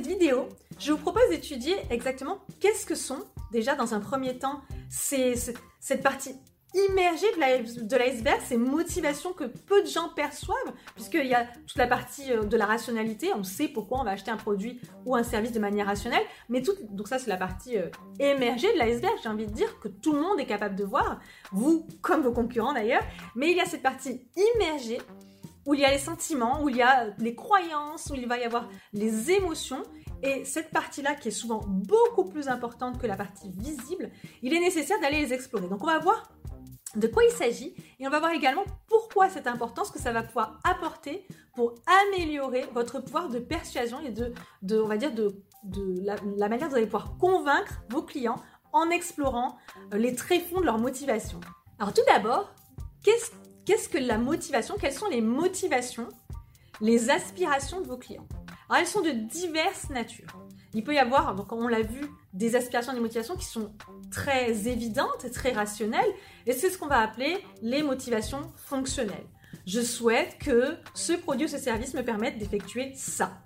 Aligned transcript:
cette 0.00 0.08
vidéo, 0.08 0.48
je 0.78 0.92
vous 0.92 0.98
propose 0.98 1.28
d'étudier 1.28 1.76
exactement 1.90 2.38
qu'est-ce 2.58 2.86
que 2.86 2.94
sont, 2.94 3.18
déjà 3.52 3.74
dans 3.74 3.92
un 3.92 4.00
premier 4.00 4.38
temps, 4.38 4.62
ces, 4.88 5.34
cette 5.78 6.02
partie 6.02 6.34
immergée 6.72 7.26
de 7.34 7.96
l'iceberg, 7.96 8.40
ces 8.42 8.56
motivations 8.56 9.34
que 9.34 9.44
peu 9.44 9.82
de 9.82 9.88
gens 9.88 10.08
perçoivent, 10.08 10.72
puisqu'il 10.94 11.26
y 11.26 11.34
a 11.34 11.44
toute 11.66 11.76
la 11.76 11.86
partie 11.86 12.32
euh, 12.32 12.44
de 12.44 12.56
la 12.56 12.64
rationalité, 12.64 13.28
on 13.34 13.42
sait 13.42 13.68
pourquoi 13.68 14.00
on 14.00 14.04
va 14.04 14.12
acheter 14.12 14.30
un 14.30 14.38
produit 14.38 14.80
ou 15.04 15.16
un 15.16 15.22
service 15.22 15.52
de 15.52 15.58
manière 15.58 15.86
rationnelle, 15.86 16.22
mais 16.48 16.62
tout, 16.62 16.72
donc 16.90 17.08
ça 17.08 17.18
c'est 17.18 17.28
la 17.28 17.36
partie 17.36 17.76
euh, 17.76 17.90
émergée 18.20 18.72
de 18.72 18.78
l'iceberg, 18.78 19.12
j'ai 19.22 19.28
envie 19.28 19.46
de 19.46 19.52
dire 19.52 19.80
que 19.80 19.88
tout 19.88 20.12
le 20.12 20.20
monde 20.20 20.40
est 20.40 20.46
capable 20.46 20.76
de 20.76 20.84
voir, 20.84 21.20
vous 21.52 21.86
comme 22.00 22.22
vos 22.22 22.32
concurrents 22.32 22.72
d'ailleurs, 22.72 23.02
mais 23.34 23.50
il 23.50 23.56
y 23.56 23.60
a 23.60 23.66
cette 23.66 23.82
partie 23.82 24.22
immergée 24.54 24.98
où 25.70 25.74
il 25.74 25.80
y 25.80 25.84
a 25.84 25.92
les 25.92 25.98
sentiments, 25.98 26.64
où 26.64 26.68
il 26.68 26.78
y 26.78 26.82
a 26.82 27.14
les 27.18 27.36
croyances, 27.36 28.10
où 28.10 28.16
il 28.16 28.26
va 28.26 28.38
y 28.38 28.42
avoir 28.42 28.68
les 28.92 29.30
émotions. 29.30 29.84
Et 30.20 30.44
cette 30.44 30.72
partie-là, 30.72 31.14
qui 31.14 31.28
est 31.28 31.30
souvent 31.30 31.62
beaucoup 31.64 32.24
plus 32.24 32.48
importante 32.48 33.00
que 33.00 33.06
la 33.06 33.14
partie 33.14 33.52
visible, 33.52 34.10
il 34.42 34.52
est 34.52 34.58
nécessaire 34.58 35.00
d'aller 35.00 35.20
les 35.20 35.32
explorer. 35.32 35.68
Donc 35.68 35.84
on 35.84 35.86
va 35.86 36.00
voir 36.00 36.28
de 36.96 37.06
quoi 37.06 37.22
il 37.22 37.30
s'agit 37.30 37.76
et 38.00 38.08
on 38.08 38.10
va 38.10 38.18
voir 38.18 38.32
également 38.32 38.64
pourquoi 38.88 39.28
cette 39.28 39.46
importance 39.46 39.92
que 39.92 40.00
ça 40.00 40.10
va 40.10 40.24
pouvoir 40.24 40.58
apporter 40.64 41.24
pour 41.54 41.76
améliorer 42.08 42.66
votre 42.74 42.98
pouvoir 42.98 43.28
de 43.28 43.38
persuasion 43.38 44.00
et 44.00 44.10
de, 44.10 44.80
on 44.80 44.88
va 44.88 44.96
dire, 44.96 45.12
de, 45.14 45.36
la, 46.02 46.48
manière 46.48 46.66
dont 46.66 46.70
vous 46.70 46.76
allez 46.78 46.86
pouvoir 46.86 47.16
convaincre 47.16 47.80
vos 47.90 48.02
clients 48.02 48.42
en 48.72 48.90
explorant 48.90 49.56
euh, 49.94 49.98
les 49.98 50.16
tréfonds 50.16 50.58
de 50.58 50.66
leur 50.66 50.78
motivation. 50.78 51.38
Alors 51.78 51.94
tout 51.94 52.02
d'abord, 52.08 52.52
qu'est-ce 53.04 53.30
Qu'est-ce 53.70 53.88
que 53.88 53.98
la 53.98 54.18
motivation 54.18 54.74
Quelles 54.80 54.92
sont 54.92 55.06
les 55.06 55.20
motivations, 55.20 56.08
les 56.80 57.08
aspirations 57.08 57.80
de 57.80 57.86
vos 57.86 57.98
clients? 57.98 58.26
Alors, 58.68 58.80
elles 58.80 58.86
sont 58.88 59.00
de 59.00 59.12
diverses 59.12 59.90
natures. 59.90 60.26
Il 60.74 60.82
peut 60.82 60.94
y 60.94 60.98
avoir, 60.98 61.36
donc 61.36 61.52
on 61.52 61.68
l'a 61.68 61.82
vu, 61.82 62.00
des 62.32 62.56
aspirations, 62.56 62.92
des 62.92 62.98
motivations 62.98 63.36
qui 63.36 63.44
sont 63.44 63.72
très 64.10 64.66
évidentes 64.66 65.24
et 65.24 65.30
très 65.30 65.52
rationnelles, 65.52 66.10
et 66.46 66.52
c'est 66.52 66.68
ce 66.68 66.78
qu'on 66.78 66.88
va 66.88 66.98
appeler 66.98 67.38
les 67.62 67.84
motivations 67.84 68.42
fonctionnelles. 68.56 69.28
Je 69.68 69.80
souhaite 69.82 70.38
que 70.40 70.76
ce 70.94 71.12
produit 71.12 71.46
ou 71.46 71.48
ce 71.48 71.58
service 71.58 71.94
me 71.94 72.02
permette 72.02 72.38
d'effectuer 72.38 72.90
ça. 72.96 73.38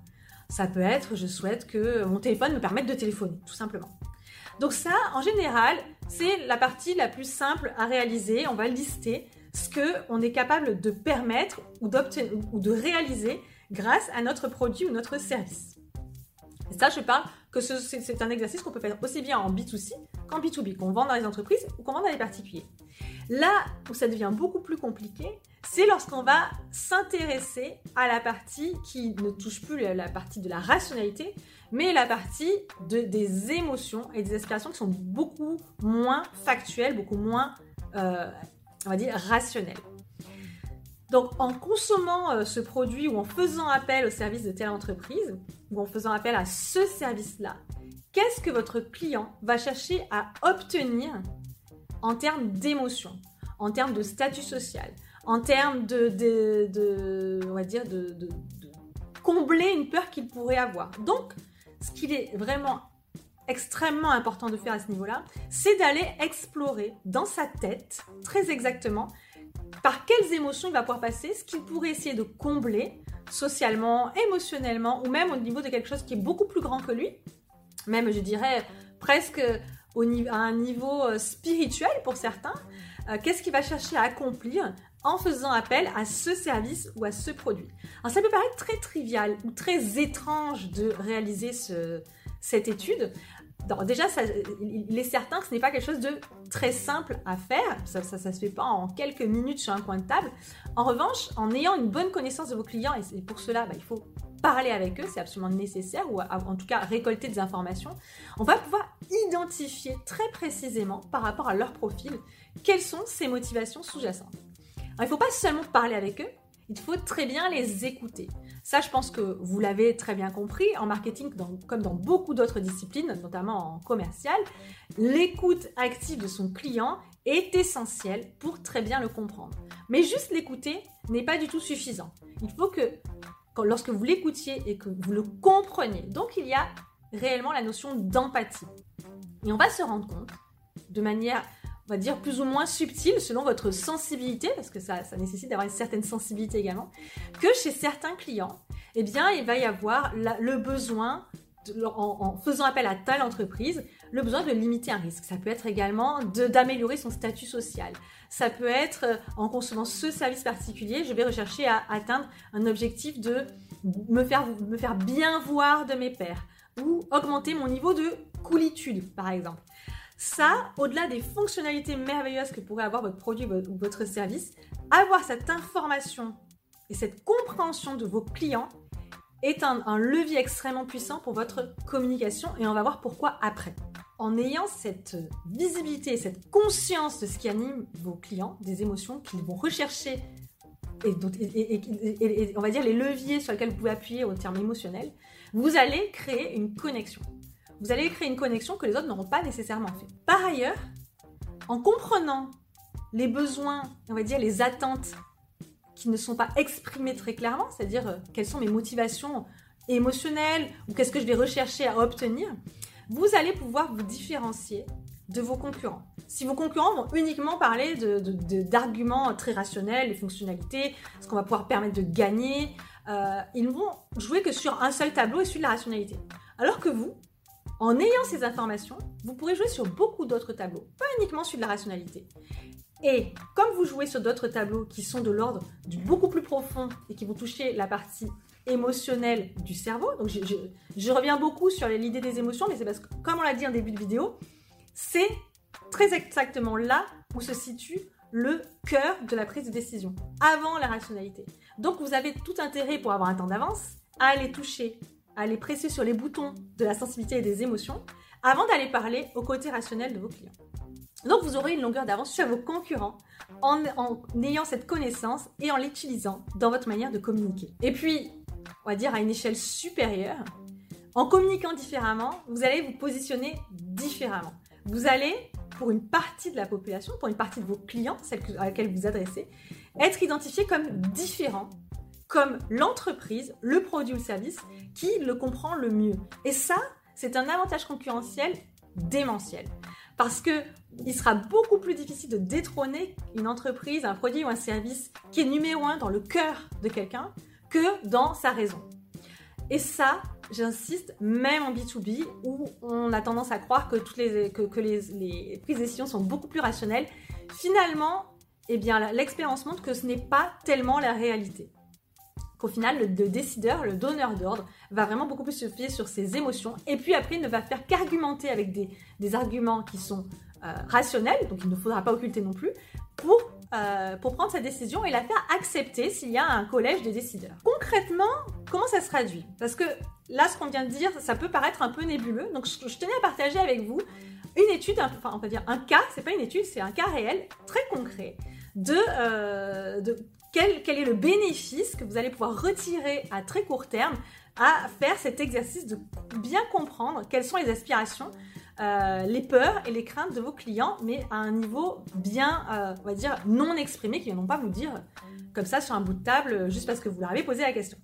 Ça 0.49 0.67
peut 0.67 0.81
être, 0.81 1.17
je 1.17 1.27
souhaite 1.27 1.67
que 1.67 2.03
mon 2.05 2.19
téléphone 2.19 2.55
me 2.55 2.61
permette 2.61 2.87
de 2.87 2.95
téléphoner, 2.95 3.39
tout 3.47 3.53
simplement. 3.53 3.91
Donc 4.61 4.73
ça, 4.73 4.95
en 5.15 5.23
général, 5.23 5.77
c'est 6.09 6.47
la 6.47 6.57
partie 6.57 6.95
la 6.95 7.09
plus 7.09 7.29
simple 7.29 7.73
à 7.77 7.87
réaliser. 7.87 8.47
On 8.49 8.55
va 8.55 8.69
lister 8.69 9.29
ce 9.53 9.69
qu'on 9.71 10.21
est 10.21 10.33
capable 10.33 10.81
de 10.81 10.91
permettre 10.91 11.61
ou, 11.81 11.91
ou 12.53 12.61
de 12.61 12.71
réaliser 12.71 13.41
grâce 13.71 14.09
à 14.15 14.23
notre 14.23 14.49
produit 14.49 14.87
ou 14.87 14.91
notre 14.91 15.19
service. 15.19 15.77
Et 16.71 16.79
ça, 16.79 16.91
je 16.91 17.01
parle 17.01 17.25
que 17.51 17.61
c'est 17.61 18.23
un 18.23 18.31
exercice 18.31 18.63
qu'on 18.63 18.73
peut 18.73 18.81
faire 18.81 18.99
aussi 19.03 19.23
bien 19.23 19.39
en 19.39 19.51
B2C 19.51 19.93
qu'en 20.35 20.41
B2B, 20.41 20.77
qu'on 20.77 20.93
vend 20.93 21.07
dans 21.07 21.15
les 21.15 21.27
entreprises 21.27 21.67
ou 21.79 21.83
qu'on 21.83 21.93
vend 21.93 22.03
dans 22.03 22.09
les 22.09 22.19
particuliers. 22.19 22.67
Là 23.29 23.65
où 23.91 23.95
ça 23.95 24.09
devient 24.09 24.31
beaucoup 24.33 24.61
plus 24.61 24.77
compliqué, 24.77 25.27
c'est 25.67 25.87
lorsqu'on 25.87 26.23
va 26.23 26.51
s'intéresser 26.71 27.75
à 27.97 28.07
la 28.07 28.21
partie 28.21 28.75
qui 28.85 29.15
ne 29.15 29.31
touche 29.31 29.63
plus 29.63 29.79
la 29.79 30.09
partie 30.09 30.41
de 30.41 30.49
la 30.49 30.59
rationalité, 30.59 31.35
mais 31.73 31.93
la 31.93 32.07
partie 32.07 32.53
de, 32.89 33.01
des 33.01 33.53
émotions 33.53 34.13
et 34.13 34.23
des 34.23 34.35
aspirations 34.35 34.71
qui 34.71 34.77
sont 34.77 34.91
beaucoup 34.91 35.57
moins 35.81 36.23
factuelles, 36.45 36.95
beaucoup 36.95 37.17
moins 37.17 37.55
euh, 37.97 38.31
on 38.87 38.91
va 38.91 38.97
dire, 38.97 39.15
rationnel. 39.15 39.77
Donc 41.11 41.31
en 41.39 41.53
consommant 41.53 42.33
euh, 42.33 42.45
ce 42.45 42.61
produit 42.61 43.09
ou 43.09 43.19
en 43.19 43.25
faisant 43.25 43.69
appel 43.69 44.05
au 44.07 44.11
service 44.11 44.43
de 44.43 44.53
telle 44.53 44.69
entreprise, 44.69 45.39
ou 45.71 45.81
en 45.81 45.87
faisant 45.87 46.13
appel 46.13 46.35
à 46.35 46.45
ce 46.45 46.85
service-là, 46.87 47.57
qu'est-ce 48.15 48.41
que 48.41 48.51
votre 48.51 48.81
client 48.81 49.31
va 49.43 49.59
chercher 49.59 50.07
à 50.11 50.33
obtenir 50.43 51.11
en 52.01 52.15
termes 52.15 52.53
d'émotion, 52.53 53.11
en 53.59 53.71
termes 53.71 53.93
de 53.93 54.03
statut 54.03 54.43
social, 54.43 54.91
en 55.27 55.41
termes 55.41 55.85
de, 55.87 56.09
de 56.09 57.41
combler 59.23 59.71
une 59.73 59.91
peur 59.91 60.09
qu'il 60.11 60.29
pourrait 60.29 60.57
avoir? 60.57 60.91
Donc, 61.01 61.35
ce 61.83 61.91
qu'il 61.91 62.13
est 62.13 62.35
vraiment 62.37 62.81
extrêmement 63.49 64.11
important 64.11 64.49
de 64.49 64.57
faire 64.57 64.73
à 64.73 64.79
ce 64.79 64.91
niveau-là, 64.91 65.25
c'est 65.51 65.77
d'aller 65.77 66.07
explorer 66.21 66.95
dans 67.05 67.27
sa 67.27 67.47
tête, 67.47 68.03
très 68.23 68.51
exactement, 68.51 69.09
par 69.83 70.07
quelles 70.07 70.33
émotions 70.33 70.69
il 70.69 70.73
va 70.73 70.83
pouvoir 70.83 71.01
passer, 71.01 71.35
ce 71.35 71.45
qu'il 71.45 71.61
pourrait 71.61 71.91
essayer 71.91 72.15
de 72.15 72.23
combler 72.23 73.03
socialement, 73.31 74.13
émotionnellement, 74.27 75.03
ou 75.05 75.11
même 75.11 75.31
au 75.31 75.37
niveau 75.37 75.61
de 75.61 75.69
quelque 75.69 75.89
chose 75.89 76.05
qui 76.05 76.15
est 76.15 76.23
beaucoup 76.23 76.47
plus 76.47 76.61
grand 76.61 76.81
que 76.81 76.93
lui, 76.93 77.19
même 77.87 78.11
je 78.13 78.21
dirais 78.21 78.65
presque 78.99 79.43
au, 79.95 80.03
à 80.03 80.37
un 80.37 80.53
niveau 80.53 81.05
euh, 81.05 81.19
spirituel 81.19 81.91
pour 82.03 82.17
certains, 82.17 82.55
euh, 83.09 83.17
qu'est-ce 83.23 83.43
qu'il 83.43 83.53
va 83.53 83.63
chercher 83.63 83.97
à 83.97 84.03
accomplir 84.03 84.75
en 85.03 85.19
faisant 85.19 85.51
appel 85.51 85.89
à 85.95 86.05
ce 86.05 86.35
service 86.35 86.91
ou 86.97 87.05
à 87.05 87.13
ce 87.13 87.31
produit? 87.31 87.69
Alors 88.03 88.13
ça 88.13 88.23
peut 88.23 88.31
paraître 88.31 88.57
très 88.57 88.77
trivial 88.79 89.37
ou 89.45 89.51
très 89.51 89.99
étrange 90.01 90.71
de 90.71 90.91
réaliser 90.99 91.53
ce, 91.53 92.03
cette 92.41 92.69
étude, 92.69 93.13
déjà, 93.85 94.05
il 94.61 94.99
est 94.99 95.05
certain 95.05 95.41
que 95.41 95.47
ce 95.47 95.55
n'est 95.55 95.61
pas 95.61 95.71
quelque 95.71 95.85
chose 95.85 96.01
de 96.01 96.21
très 96.51 96.73
simple 96.73 97.19
à 97.25 97.37
faire. 97.37 97.77
Ça 97.85 98.01
ne 98.01 98.33
se 98.33 98.39
fait 98.39 98.51
pas 98.51 98.65
en 98.65 98.89
quelques 98.89 99.23
minutes 99.23 99.59
sur 99.59 99.73
un 99.73 99.81
coin 99.81 99.99
de 99.99 100.07
table. 100.07 100.31
En 100.77 100.85
revanche, 100.85 101.31
en 101.37 101.51
ayant 101.53 101.75
une 101.77 101.89
bonne 101.89 102.11
connaissance 102.11 102.51
de 102.51 102.57
vos 102.57 102.63
clients, 102.63 102.95
et 102.95 103.23
pour 103.23 103.41
cela, 103.41 103.67
bah, 103.67 103.73
il 103.75 103.83
faut 103.83 104.07
parler 104.45 104.69
avec 104.69 105.01
eux, 105.01 105.07
c'est 105.11 105.21
absolument 105.21 105.49
nécessaire, 105.49 106.05
ou 106.13 106.21
en 106.21 106.55
tout 106.55 106.67
cas 106.67 106.81
récolter 106.81 107.29
des 107.29 107.39
informations, 107.39 107.97
on 108.39 108.45
va 108.45 108.59
pouvoir 108.59 108.95
identifier 109.31 109.97
très 110.05 110.29
précisément 110.35 111.01
par 111.11 111.23
rapport 111.23 111.49
à 111.49 111.55
leur 111.55 111.73
profil 111.73 112.13
quelles 112.63 112.83
sont 112.83 113.01
ces 113.07 113.27
motivations 113.27 113.83
sous-jacentes. 113.83 114.37
il 114.77 115.01
ne 115.01 115.07
faut 115.07 115.17
pas 115.17 115.31
seulement 115.31 115.65
parler 115.73 115.95
avec 115.95 116.21
eux, 116.21 116.29
il 116.69 116.79
faut 116.79 116.97
très 116.97 117.25
bien 117.25 117.49
les 117.49 117.87
écouter. 117.87 118.29
Ça, 118.63 118.83
je 118.83 118.91
pense 118.91 119.11
que 119.11 119.39
vous 119.41 119.61
l'avez 119.61 119.97
très 119.97 120.15
bien 120.15 120.31
compris. 120.31 120.67
En 120.79 120.85
marketing, 120.85 121.33
comme 121.67 121.83
dans 121.83 121.95
beaucoup 121.95 122.35
d'autres 122.35 122.61
disciplines, 122.61 123.19
notamment 123.23 123.77
en 123.77 123.79
commercial, 123.79 124.37
l'écoute 124.99 125.69
active 125.77 126.19
de 126.19 126.27
son 126.29 126.53
client 126.53 126.99
est 127.25 127.55
essentielle 127.55 128.31
pour 128.39 128.63
très 128.63 128.83
bien 128.83 129.01
le 129.01 129.09
comprendre. 129.09 129.57
Mais 129.89 130.03
juste 130.03 130.31
l'écouter 130.33 130.83
n'est 131.09 131.25
pas 131.25 131.39
du 131.39 131.49
tout 131.49 131.61
suffisant. 131.61 132.11
Il 132.43 132.51
faut 132.51 132.69
que, 132.69 132.93
lorsque 133.63 133.91
vous 133.91 134.05
l'écoutiez 134.05 134.63
et 134.67 134.77
que 134.77 134.89
vous 134.89 135.13
le 135.13 135.23
compreniez, 135.23 136.03
donc 136.03 136.37
il 136.37 136.47
y 136.47 136.55
a 136.55 136.67
réellement 137.13 137.53
la 137.53 137.63
notion 137.63 137.95
d'empathie. 137.95 138.67
Et 139.47 139.53
on 139.53 139.57
va 139.57 139.71
se 139.71 139.83
rendre 139.83 140.09
compte 140.09 140.31
de 140.91 141.01
manière 141.01 141.45
on 141.87 141.93
va 141.93 141.99
dire, 141.99 142.17
plus 142.17 142.41
ou 142.41 142.45
moins 142.45 142.65
subtil 142.65 143.21
selon 143.21 143.45
votre 143.45 143.71
sensibilité, 143.71 144.49
parce 144.57 144.71
que 144.71 144.81
ça, 144.81 145.03
nécessite 145.19 145.51
d'avoir 145.51 145.67
une 145.67 145.73
certaine 145.73 146.03
sensibilité 146.03 146.59
également, 146.59 146.91
que 147.41 147.49
chez 147.63 147.71
certains 147.71 148.17
clients, 148.17 148.59
eh 148.95 149.03
bien, 149.03 149.31
il 149.31 149.45
va 149.45 149.57
y 149.57 149.65
avoir 149.65 150.15
le 150.15 150.57
besoin, 150.57 151.27
en, 151.85 152.37
faisant 152.39 152.65
appel 152.65 152.87
à 152.87 152.95
telle 152.95 153.21
entreprise, 153.21 153.85
le 154.13 154.23
besoin 154.23 154.43
de 154.43 154.53
limiter 154.53 154.91
un 154.91 154.99
risque. 154.99 155.25
Ça 155.25 155.37
peut 155.37 155.51
être 155.51 155.67
également 155.67 156.21
d'améliorer 156.23 156.97
son 156.97 157.11
statut 157.11 157.47
social. 157.47 157.93
Ça 158.29 158.51
peut 158.51 158.69
être, 158.69 159.05
euh, 159.05 159.17
en 159.37 159.49
consommant 159.49 159.85
ce 159.85 160.11
service 160.11 160.43
particulier, 160.43 161.05
je 161.05 161.13
vais 161.13 161.25
rechercher 161.25 161.67
à 161.67 161.83
atteindre 161.89 162.27
un 162.53 162.67
objectif 162.67 163.21
de 163.21 163.47
me 164.09 164.25
faire, 164.25 164.47
me 164.47 164.77
faire 164.77 164.97
bien 164.97 165.39
voir 165.41 165.87
de 165.87 165.95
mes 165.95 166.11
pairs 166.11 166.47
ou 166.83 167.01
augmenter 167.11 167.55
mon 167.55 167.69
niveau 167.69 167.95
de 167.95 168.11
coolitude, 168.43 169.15
par 169.15 169.31
exemple. 169.31 169.63
Ça, 170.17 170.73
au-delà 170.79 171.09
des 171.09 171.21
fonctionnalités 171.21 171.97
merveilleuses 171.97 172.51
que 172.51 172.61
pourrait 172.61 172.85
avoir 172.85 173.03
votre 173.03 173.17
produit 173.17 173.47
ou 173.47 173.77
votre 173.77 174.05
service, 174.07 174.55
avoir 174.91 175.23
cette 175.25 175.51
information 175.51 176.35
et 176.91 176.95
cette 176.95 177.25
compréhension 177.25 177.97
de 177.97 178.07
vos 178.07 178.21
clients 178.21 178.69
est 179.43 179.63
un, 179.63 179.99
levier 179.99 180.39
extrêmement 180.39 180.87
puissant 180.87 181.19
pour 181.19 181.35
votre 181.35 181.75
communication 181.87 182.49
et 182.59 182.67
on 182.67 182.75
va 182.75 182.83
voir 182.83 183.01
pourquoi 183.01 183.37
après. 183.43 183.75
En 184.19 184.39
ayant 184.39 184.67
cette 184.67 185.17
visibilité, 185.47 186.17
cette 186.17 186.51
conscience 186.51 187.21
de 187.21 187.27
ce 187.27 187.39
qui 187.39 187.49
anime 187.49 187.87
vos 187.95 188.15
clients, 188.15 188.57
des 188.61 188.83
émotions 188.83 189.21
qu'ils 189.21 189.43
vont 189.43 189.57
rechercher 189.57 190.23
et, 191.05 192.53
on 192.57 192.61
va 192.61 192.71
dire 192.71 192.83
les 192.83 192.95
leviers 192.95 193.41
sur 193.41 193.53
lesquels 193.53 193.71
vous 193.71 193.77
pouvez 193.77 193.91
appuyer 193.91 194.25
au 194.25 194.33
terme 194.35 194.57
émotionnel, 194.57 195.13
vous 195.53 195.77
allez 195.77 196.11
créer 196.13 196.57
une 196.57 196.75
connexion 196.75 197.21
vous 197.81 197.93
allez 197.93 198.09
créer 198.11 198.29
une 198.29 198.37
connexion 198.37 198.77
que 198.77 198.87
les 198.87 198.97
autres 198.97 199.07
n'auront 199.07 199.27
pas 199.27 199.43
nécessairement 199.43 199.89
fait. 199.89 200.07
Par 200.27 200.45
ailleurs, 200.45 200.79
en 201.69 201.81
comprenant 201.81 202.51
les 203.13 203.29
besoins, 203.29 203.83
on 204.09 204.15
va 204.15 204.23
dire 204.23 204.39
les 204.39 204.63
attentes 204.63 205.13
qui 205.95 206.09
ne 206.09 206.17
sont 206.17 206.35
pas 206.35 206.49
exprimées 206.57 207.15
très 207.15 207.35
clairement, 207.35 207.71
c'est-à-dire 207.71 208.09
euh, 208.09 208.17
quelles 208.33 208.47
sont 208.47 208.59
mes 208.59 208.69
motivations 208.69 209.45
émotionnelles 209.89 210.69
ou 210.89 210.95
qu'est-ce 210.95 211.13
que 211.13 211.21
je 211.21 211.27
vais 211.27 211.35
rechercher 211.35 211.87
à 211.87 211.99
obtenir, 211.99 212.49
vous 213.11 213.27
allez 213.37 213.53
pouvoir 213.53 213.93
vous 213.93 214.03
différencier 214.03 214.85
de 215.29 215.41
vos 215.41 215.57
concurrents. 215.57 216.03
Si 216.29 216.45
vos 216.45 216.55
concurrents 216.55 216.95
vont 216.95 217.15
uniquement 217.15 217.59
parler 217.59 217.95
d'arguments 217.97 219.35
très 219.35 219.53
rationnels, 219.53 220.11
de 220.11 220.15
fonctionnalités, 220.15 220.95
ce 221.21 221.29
qu'on 221.29 221.37
va 221.37 221.43
pouvoir 221.43 221.67
permettre 221.67 221.95
de 221.95 222.03
gagner, 222.03 222.77
euh, 223.09 223.41
ils 223.55 223.65
ne 223.65 223.71
vont 223.71 223.91
jouer 224.17 224.43
que 224.43 224.53
sur 224.53 224.83
un 224.83 224.93
seul 224.93 225.13
tableau 225.13 225.41
et 225.41 225.45
celui 225.45 225.59
de 225.59 225.65
la 225.65 225.71
rationalité. 225.71 226.17
Alors 226.59 226.79
que 226.79 226.89
vous, 226.89 227.15
en 227.81 227.99
ayant 227.99 228.25
ces 228.25 228.45
informations, 228.45 228.99
vous 229.25 229.35
pourrez 229.35 229.55
jouer 229.55 229.69
sur 229.69 229.85
beaucoup 229.85 230.27
d'autres 230.27 230.53
tableaux, 230.53 230.87
pas 230.99 231.07
uniquement 231.19 231.45
sur 231.45 231.57
de 231.57 231.63
la 231.63 231.69
rationalité. 231.69 232.27
Et 233.05 233.35
comme 233.55 233.71
vous 233.77 233.85
jouez 233.85 234.07
sur 234.07 234.23
d'autres 234.23 234.49
tableaux 234.49 234.87
qui 234.87 235.03
sont 235.03 235.21
de 235.21 235.31
l'ordre 235.31 235.63
du 235.87 235.99
beaucoup 235.99 236.29
plus 236.29 236.41
profond 236.41 236.89
et 237.11 237.15
qui 237.15 237.27
vont 237.27 237.35
toucher 237.35 237.75
la 237.75 237.87
partie 237.87 238.27
émotionnelle 238.67 239.51
du 239.63 239.75
cerveau, 239.75 240.11
donc 240.19 240.31
je, 240.31 241.13
reviens 241.13 241.39
beaucoup 241.39 241.69
sur 241.69 241.87
l'idée 241.87 242.23
des 242.23 242.39
émotions, 242.39 242.65
mais 242.67 242.77
c'est 242.77 242.87
parce 242.87 243.01
que, 243.01 243.09
comme 243.23 243.39
on 243.39 243.43
l'a 243.43 243.53
dit 243.53 243.67
en 243.67 243.71
début 243.71 243.93
de 243.93 243.99
vidéo, 243.99 244.39
c'est 244.95 245.29
très 245.91 246.15
exactement 246.15 246.79
là 246.79 247.05
où 247.35 247.43
se 247.43 247.53
situe 247.53 248.01
le 248.33 248.63
cœur 248.87 249.17
de 249.29 249.37
la 249.37 249.45
prise 249.45 249.67
de 249.67 249.71
décision, 249.71 250.15
avant 250.41 250.79
la 250.79 250.87
rationalité. 250.87 251.45
Donc 251.79 252.01
vous 252.01 252.15
avez 252.15 252.33
tout 252.33 252.55
intérêt 252.59 252.99
pour 252.99 253.13
avoir 253.13 253.29
un 253.29 253.35
temps 253.35 253.47
d'avance 253.47 253.83
à 254.19 254.29
aller 254.29 254.51
toucher, 254.51 254.99
à 255.37 255.43
aller 255.43 255.59
presser 255.59 255.91
sur 255.91 256.05
les 256.05 256.15
boutons 256.15 256.55
de 256.79 256.85
la 256.87 256.95
sensibilité 256.95 257.37
et 257.37 257.43
des 257.43 257.63
émotions, 257.63 258.03
avant 258.43 258.67
d'aller 258.67 258.91
parler 258.91 259.27
au 259.35 259.43
côté 259.43 259.71
rationnel 259.71 260.15
de 260.15 260.19
vos 260.19 260.29
clients. 260.29 260.53
Donc 261.25 261.43
vous 261.43 261.57
aurez 261.57 261.75
une 261.75 261.81
longueur 261.81 262.05
d'avance 262.07 262.33
sur 262.33 262.47
vos 262.47 262.57
concurrents 262.57 263.19
en, 263.63 263.83
ayant 264.43 264.65
cette 264.65 264.87
connaissance 264.87 265.49
et 265.61 265.71
en 265.71 265.77
l'utilisant 265.77 266.45
dans 266.57 266.71
votre 266.71 266.89
manière 266.89 267.11
de 267.11 267.19
communiquer. 267.19 267.75
Et 267.83 267.93
puis, 267.93 268.31
on 268.85 268.91
va 268.91 268.97
dire 268.97 269.15
à 269.15 269.21
une 269.21 269.31
échelle 269.31 269.57
supérieure, 269.57 270.45
en 271.15 271.27
communiquant 271.27 271.73
différemment, 271.73 272.31
vous 272.49 272.65
allez 272.65 272.83
vous 272.83 272.99
positionner 272.99 273.55
différemment. 273.71 274.53
Vous 274.87 275.07
allez, 275.07 275.35
pour 275.79 275.91
une 275.91 276.07
partie 276.07 276.51
de 276.51 276.57
la 276.57 276.67
population, 276.67 277.15
pour 277.19 277.29
une 277.29 277.37
partie 277.37 277.61
de 277.61 277.67
vos 277.67 277.77
clients, 277.77 278.17
celle 278.23 278.41
à 278.59 278.67
laquelle 278.67 278.93
vous 278.93 279.07
adressez, 279.07 279.49
être 279.99 280.23
identifié 280.23 280.67
comme 280.67 280.89
différent, 281.13 281.71
comme 282.27 282.59
l'entreprise, 282.69 283.55
le 283.61 283.83
produit 283.83 284.15
ou 284.15 284.17
le 284.19 284.23
service 284.23 284.59
qui 284.95 285.19
le 285.21 285.37
comprend 285.37 285.75
le 285.77 285.91
mieux. 285.91 286.17
Et 286.45 286.53
ça, 286.53 286.77
c'est 287.15 287.37
un 287.37 287.49
avantage 287.49 287.85
concurrentiel 287.85 288.53
démentiel. 288.97 289.67
Parce 290.17 290.41
que 290.41 290.51
il 291.07 291.15
sera 291.15 291.35
beaucoup 291.35 291.79
plus 291.79 291.95
difficile 291.95 292.31
de 292.31 292.39
détrôner 292.39 293.15
une 293.37 293.47
entreprise, 293.47 294.05
un 294.05 294.15
produit 294.15 294.45
ou 294.45 294.49
un 294.49 294.57
service 294.57 295.13
qui 295.33 295.41
est 295.41 295.45
numéro 295.45 295.85
un 295.85 295.97
dans 295.97 296.09
le 296.09 296.21
cœur 296.21 296.69
de 296.83 296.89
quelqu'un 296.89 297.33
que 297.71 298.07
dans 298.07 298.35
sa 298.35 298.51
raison. 298.51 298.81
Et 299.71 299.79
ça, 299.79 300.23
j'insiste, 300.53 301.15
même 301.21 301.63
en 301.63 301.73
B2B, 301.73 302.25
où 302.45 302.67
on 302.83 303.13
a 303.13 303.21
tendance 303.21 303.51
à 303.51 303.59
croire 303.59 303.89
que, 303.89 303.97
toutes 303.97 304.17
les, 304.17 304.51
que, 304.53 304.81
les, 304.81 305.01
les, 305.13 305.59
prises 305.63 305.77
de 305.77 305.83
décision 305.83 306.07
sont 306.07 306.21
beaucoup 306.21 306.49
plus 306.49 306.61
rationnelles, 306.61 307.07
finalement, 307.53 308.27
eh 308.69 308.79
bien, 308.79 309.13
l'expérience 309.13 309.67
montre 309.67 309.83
que 309.83 309.95
ce 309.95 310.07
n'est 310.07 310.19
pas 310.19 310.53
tellement 310.65 310.99
la 310.99 311.13
réalité. 311.13 311.71
Qu'au 312.59 312.69
final, 312.69 312.99
le, 312.99 313.29
décideur, 313.29 313.85
le 313.85 313.95
donneur 313.95 314.35
d'ordre, 314.35 314.67
va 314.91 315.07
vraiment 315.07 315.27
beaucoup 315.27 315.45
plus 315.45 315.59
se 315.59 315.69
fier 315.69 315.91
sur 315.91 316.09
ses 316.09 316.37
émotions, 316.37 316.77
et 316.87 316.97
puis 316.97 317.15
après, 317.15 317.37
il 317.37 317.43
ne 317.43 317.49
va 317.49 317.63
faire 317.63 317.87
qu'argumenter 317.87 318.49
avec 318.51 318.73
des, 318.73 318.89
des 319.21 319.35
arguments 319.35 319.83
qui 319.83 319.99
sont 319.99 320.27
euh, 320.65 320.73
rationnel, 320.89 321.37
donc 321.49 321.61
il 321.63 321.71
ne 321.71 321.77
faudra 321.77 322.03
pas 322.03 322.13
occulter 322.13 322.41
non 322.41 322.53
plus, 322.53 322.71
pour, 323.17 323.39
euh, 323.75 324.17
pour 324.17 324.35
prendre 324.35 324.51
sa 324.51 324.61
décision 324.61 325.05
et 325.05 325.11
la 325.11 325.21
faire 325.21 325.47
accepter 325.55 326.11
s'il 326.11 326.31
y 326.31 326.39
a 326.39 326.47
un 326.47 326.65
collège 326.65 327.03
de 327.03 327.11
décideurs. 327.11 327.57
Concrètement, 327.65 328.31
comment 328.71 328.87
ça 328.87 329.01
se 329.01 329.09
traduit? 329.09 329.45
Parce 329.59 329.75
que 329.75 329.85
là, 330.29 330.49
ce 330.49 330.57
qu'on 330.57 330.67
vient 330.67 330.85
de 330.85 330.91
dire, 330.91 331.11
ça 331.21 331.35
peut 331.35 331.51
paraître 331.51 331.83
un 331.83 331.91
peu 331.91 332.03
nébuleux, 332.05 332.49
donc 332.55 332.67
je, 332.67 332.99
tenais 332.99 333.13
à 333.19 333.21
partager 333.21 333.59
avec 333.59 333.83
vous 333.83 334.01
une 334.57 334.75
étude, 334.75 334.99
enfin 335.01 335.33
on 335.35 335.41
peut 335.41 335.49
dire 335.49 335.63
un 335.67 335.79
cas, 335.79 336.03
c'est 336.15 336.23
pas 336.23 336.33
une 336.33 336.41
étude, 336.41 336.65
c'est 336.65 336.81
un 336.81 336.93
cas 336.93 337.07
réel, 337.07 337.47
très 337.67 337.85
concret, 337.91 338.37
de, 338.77 338.97
euh, 339.19 340.01
de 340.01 340.17
quel, 340.53 340.83
quel, 340.83 340.99
est 340.99 341.05
le 341.05 341.15
bénéfice 341.15 341.97
que 341.97 342.05
vous 342.05 342.17
allez 342.17 342.31
pouvoir 342.31 342.61
retirer 342.63 343.25
à 343.31 343.43
très 343.43 343.65
court 343.65 343.87
terme 343.87 344.15
à 344.57 344.89
faire 345.01 345.17
cet 345.19 345.41
exercice 345.41 345.87
de 345.87 345.99
bien 346.39 346.61
comprendre 346.71 347.23
quelles 347.29 347.45
sont 347.45 347.57
les 347.57 347.69
aspirations 347.69 348.31
euh, 348.81 349.23
les 349.23 349.41
peurs 349.41 349.83
et 349.87 349.93
les 349.93 350.05
craintes 350.05 350.35
de 350.35 350.41
vos 350.41 350.53
clients, 350.53 350.97
mais 351.03 351.25
à 351.31 351.37
un 351.37 351.53
niveau 351.53 352.05
bien, 352.15 352.67
euh, 352.71 352.95
on 353.03 353.07
va 353.07 353.15
dire, 353.15 353.37
non 353.47 353.77
exprimé, 353.77 354.21
qui 354.21 354.31
ne 354.31 354.37
vont 354.37 354.47
pas 354.47 354.57
vous 354.57 354.69
dire 354.69 355.03
comme 355.53 355.67
ça 355.67 355.81
sur 355.81 355.95
un 355.95 356.01
bout 356.01 356.15
de 356.15 356.25
table 356.25 356.71
juste 356.71 356.87
parce 356.87 357.01
que 357.01 357.09
vous 357.09 357.21
leur 357.21 357.31
avez 357.31 357.45
posé 357.45 357.63
la 357.63 357.73
question. 357.73 357.99